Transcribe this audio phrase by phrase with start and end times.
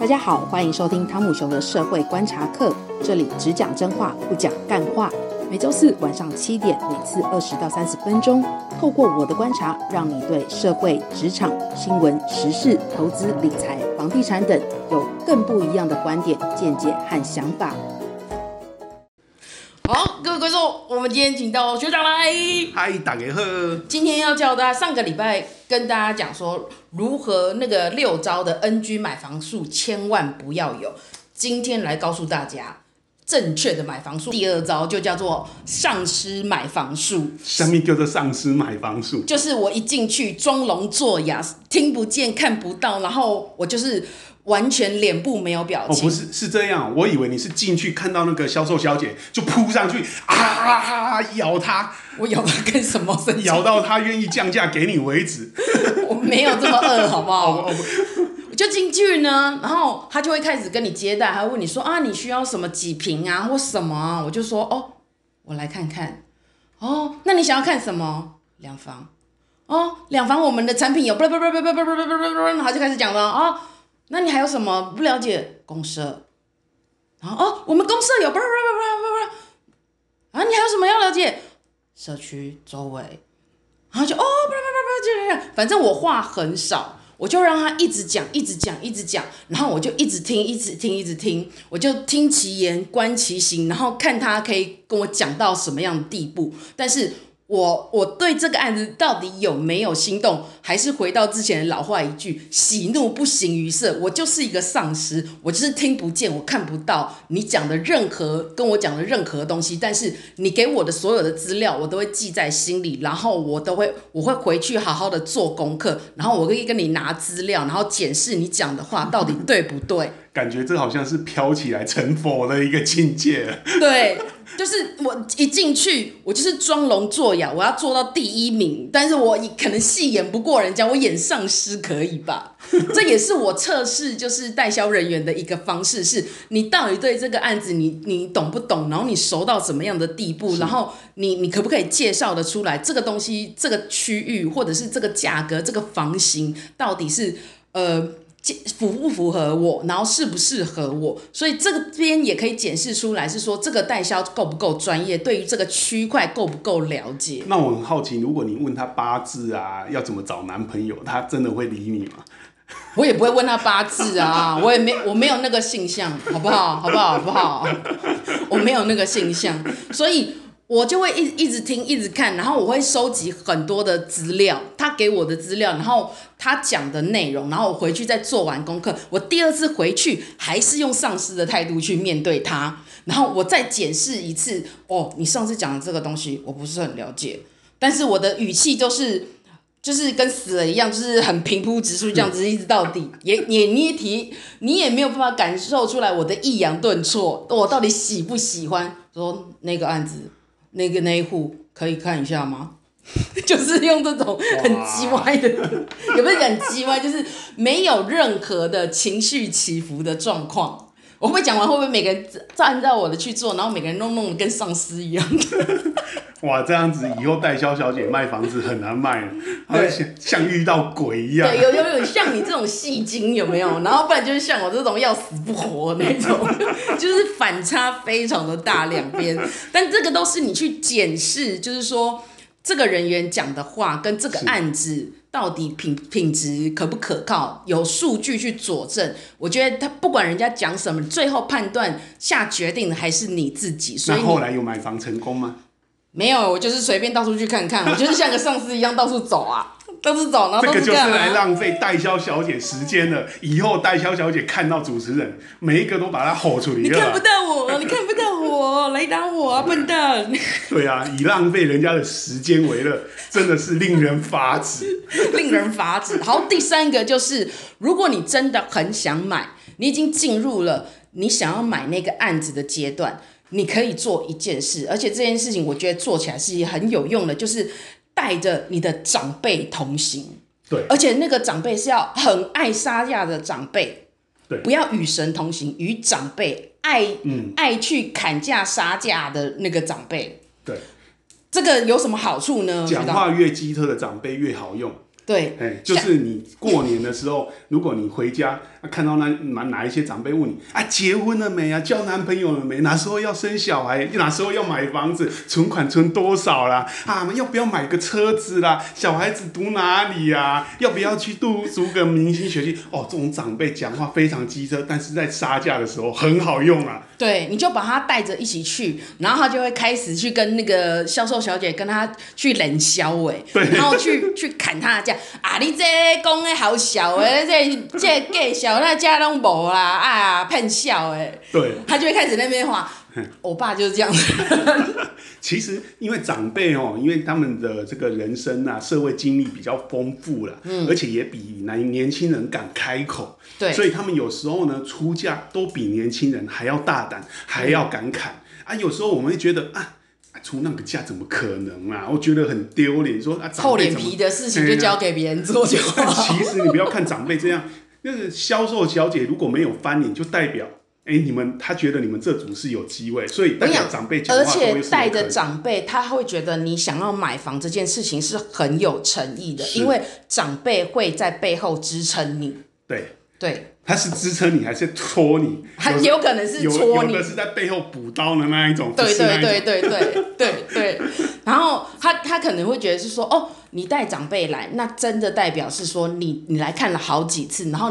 [0.00, 5.10] 大家好，欢迎收听汤姆熊的社会观察课，这里只讲真话，不讲干话。
[5.50, 8.44] 每周四晚上七点，每次二十到三十分钟，
[8.80, 14.60] 透过我的观察，让你对社会、职场、新闻、时事、投资、理财、房地产等
[14.92, 17.74] 有更不一样的观点、见解和想法。
[19.88, 20.60] 好，各位观众，
[21.08, 22.30] 们今天请到学长来。
[22.74, 23.40] 嗨，大家好。
[23.88, 30.92] 今天要教大家，上个礼拜跟大家讲说，如何那个六招的 NG 买房术千万不要有。
[31.32, 32.82] 今天来告诉大家
[33.24, 34.30] 正确的买房术。
[34.30, 37.30] 第二招就叫做丧尸买房术。
[37.42, 39.22] 什么叫做丧尸买房术？
[39.24, 44.06] 就是我一进去装聋作哑，听不见看不到，然后我就是。
[44.48, 45.98] 完全脸部没有表情。
[45.98, 46.92] 哦，不是，是这样。
[46.94, 51.92] 我以为你是进去看到那个销售小姐就扑上去啊，咬她。
[52.18, 53.16] 我咬她干什么？
[53.44, 55.52] 咬到她愿意降价给你为止。
[56.08, 57.66] 我没有这么饿，好不好？
[58.50, 64.20] 我就进去呢，然后他就会开始跟你接待，还会问你说啊，你需要什么几瓶啊，或什么啊？
[64.24, 64.94] 我就说哦，
[65.44, 66.24] 我来看看。
[66.80, 68.34] 哦，那你想要看什么？
[68.56, 69.06] 两房。
[69.66, 73.60] 哦，两房，我们的产品有，不不不不不不不不不不，然后就开始讲了啊。
[74.08, 75.60] 那你还有什么不了解？
[75.66, 76.22] 公社，
[77.20, 79.72] 然后哦，我们公社有，不不不不不
[80.32, 81.42] 不，啊，你还有什么要了解？
[81.94, 83.02] 社区周围，
[83.90, 97.12] 然后就哦，不不不不不，反正我话很少，我就让他一直讲，一直讲，一直讲，然后我就一直听，一直听，一直听，我就听其言，观其行，然后看他可以跟我讲到什么样的地步，但是。
[97.48, 103.98] 我我对这个案子到底有没有心动，还是回到之前的老话一句：喜怒不形于色。
[104.02, 109.78] 我就是一个丧尸，我就是听不见，我看不到你讲的任何跟我讲的任何东西。
[109.80, 120.12] 但是你给我的所有的资料，我都会记在心里，然后我都会我会回去好好的做功课，然后我可以跟你拿资料，然后检视你讲的话到底对不对。
[120.34, 123.58] 感觉这好像是飘起来成佛的一个境界。
[123.80, 124.18] 对。
[124.56, 128.88] 就是我一进去，我就是装聋作哑，我要做到第一名。
[128.92, 132.56] 但是我可能戏演不过人家，我演丧尸可以吧？
[132.94, 138.88] 这也是我测试就是代销人员的一个方式，是你到底对这个案子你你懂不懂？
[138.90, 140.56] 然后你熟到怎么样的地步？
[140.56, 147.36] 然后你你可不可以介绍的出来这个东西、这个区域或者是这个价格、这个房型到底是
[147.72, 148.08] 呃？
[148.78, 157.42] 符不符合我，然后适不适合我，所以这个边也可以检视出来，是说这个代销够不够专业，对于这个区块够不够了解。
[157.46, 162.24] 那我很好奇，如果你问他八字啊，要怎么找男朋友，他真的会理你吗？
[162.96, 166.76] 我也不会问他八字啊，我也没我没有那个性向，好不好？
[166.76, 167.12] 好不好？
[167.12, 167.66] 好不好？
[168.48, 169.62] 我没有那个性向，
[169.92, 170.34] 所以。
[170.68, 178.94] 我就会一一直听，一直看，然后我会收集很多的资料，他给我的资料，然后他讲的内容，然后我回去再做完功课。
[179.08, 184.62] 我第二次回去还是用上司的态度去面对他，然后我再检视一次。
[184.88, 187.40] 哦，你上次讲的这个东西我不是很了解，
[187.78, 189.26] 但是我的语气就是
[189.80, 200.30] 就是跟死了一样，就是很平铺直述这样子一直到底，也也你也提，你也没有办法感受出来我的抑扬顿挫，我到底喜不喜欢说那个案子。
[200.72, 202.72] 那个那一户可以看一下吗？
[203.46, 205.48] 就是用这种很叽歪的，
[206.14, 207.00] 也不是讲叽歪？
[207.00, 207.24] 就是
[207.56, 210.87] 没有任何的情绪起伏的状况。
[211.18, 212.24] 我会讲完，会不会每个人
[212.58, 215.24] 按照我的去做，然后每个人都弄得跟丧尸一样？
[216.42, 219.28] 哇，这样子以后代销小姐卖房子很难卖了，
[219.72, 221.50] 对，像像遇到鬼一样。
[221.50, 223.80] 对，有有有像你这种戏精有没有？
[223.80, 226.38] 然后不然就是像我这种要死不活那种，
[226.96, 229.36] 就是反差非常的大两边。
[229.72, 232.22] 但这个都是你去检视，就是说
[232.62, 239.14] 这个人员讲的话跟这个案子到底品品质可不可靠，有数据去佐证。
[239.38, 243.96] 我觉得他不管人家讲什么，最后判断下决定的还是你自己。
[243.96, 245.56] 所以那后来有买房成功吗？
[246.10, 250.80] 没有，我就是随便到处去看看，我就是像个丧尸一样到处走啊，到处走，然后都是干嘛？
[250.80, 253.26] 这个就是来浪费代销小姐时间的。
[253.40, 256.78] 以后代销小姐看到主持人，每一个都把他吼出来。
[256.78, 260.30] 你看不到我，你看不到我，来打我啊，笨蛋！
[260.70, 263.00] 对啊，以浪费人家的时间为乐，
[263.30, 266.22] 真的是令人发指， 令人发指。
[266.22, 273.20] 好，第三个就是，如果你真的很想买，你已经进入了你想要买那个案子的阶段。
[273.50, 277.66] 你可以做一件事，而且这件事情我觉得做起来是很有用的，就是
[278.18, 280.40] 带着你的长辈同行。
[280.68, 284.08] 对，而且那个长辈是要很爱杀价的长辈。
[284.48, 290.40] 对，不要与神同行，与长辈爱、嗯、爱去砍价杀价的那个长辈。
[290.64, 290.80] 对，
[291.48, 292.84] 这个有什么好处呢？
[292.90, 294.92] 讲话越机特的长辈越好用。
[295.28, 298.58] 对，哎，就是你过年的时候，如果你回家，
[298.90, 301.78] 看到那哪哪一些长辈问你啊，结婚了没啊？
[301.80, 302.80] 交男朋友了没？
[302.80, 304.06] 哪时候要生小孩？
[304.14, 305.30] 哪时候要买房子？
[305.46, 306.90] 存款存多少啦？
[307.04, 308.82] 啊，要不要买个车子啦？
[308.94, 310.66] 小孩子读哪里呀？
[310.78, 312.80] 要不要去读读个明星学校？
[312.90, 317.02] 哦，这种长辈讲话非常机车，但是在杀价的时候很好用啊。
[317.18, 323.34] 对，你就把他带着一起去，然后他就会开始去跟那个销售小姐跟他去冷销哎，
[323.72, 325.58] 然后去去砍他的价啊！
[325.58, 325.84] 你这
[326.22, 331.38] 讲的好笑哎， 这这介绍那家拢无啦啊，骗笑哎。
[331.52, 332.90] 对，他就会开始那边话，
[333.42, 334.32] 我爸就是这样子。
[335.40, 348.74] 其实因为长辈哦，因为他们的这个人生啊，社会经历比较丰富了，嗯，而且也比男年轻人敢开口，对，所以他们有时候呢出嫁都比年轻人还要大胆，还要敢砍、嗯、啊。
[348.74, 349.94] 有时候我们会觉得啊，
[350.42, 352.08] 出那个价怎么可能啊？
[352.10, 355.94] 我觉得很丢脸，说啊，厚脸皮的事情就交给别人做就好。
[355.96, 357.64] 但其实你不要看长辈这样，
[358.02, 360.66] 那个销售小姐如果没有翻脸，就代表。
[361.04, 372.58] 哎、欸，你们他觉得你们这组是有机会，所以代表长辈，而且带着长辈，他会觉得你想要买房这件事情是很有诚意的，因为长辈会在背后支撑你。
[372.86, 375.64] 对对，他是支撑你还是戳你？
[375.78, 378.92] 他有可能是戳你，有的是在背后补刀的那一种。
[378.96, 381.00] 对对对对对对对。
[381.44, 387.86] 然后他他可能会觉得是说，哦，你带长辈来，那真的代表是说你你来看了好几次，然后。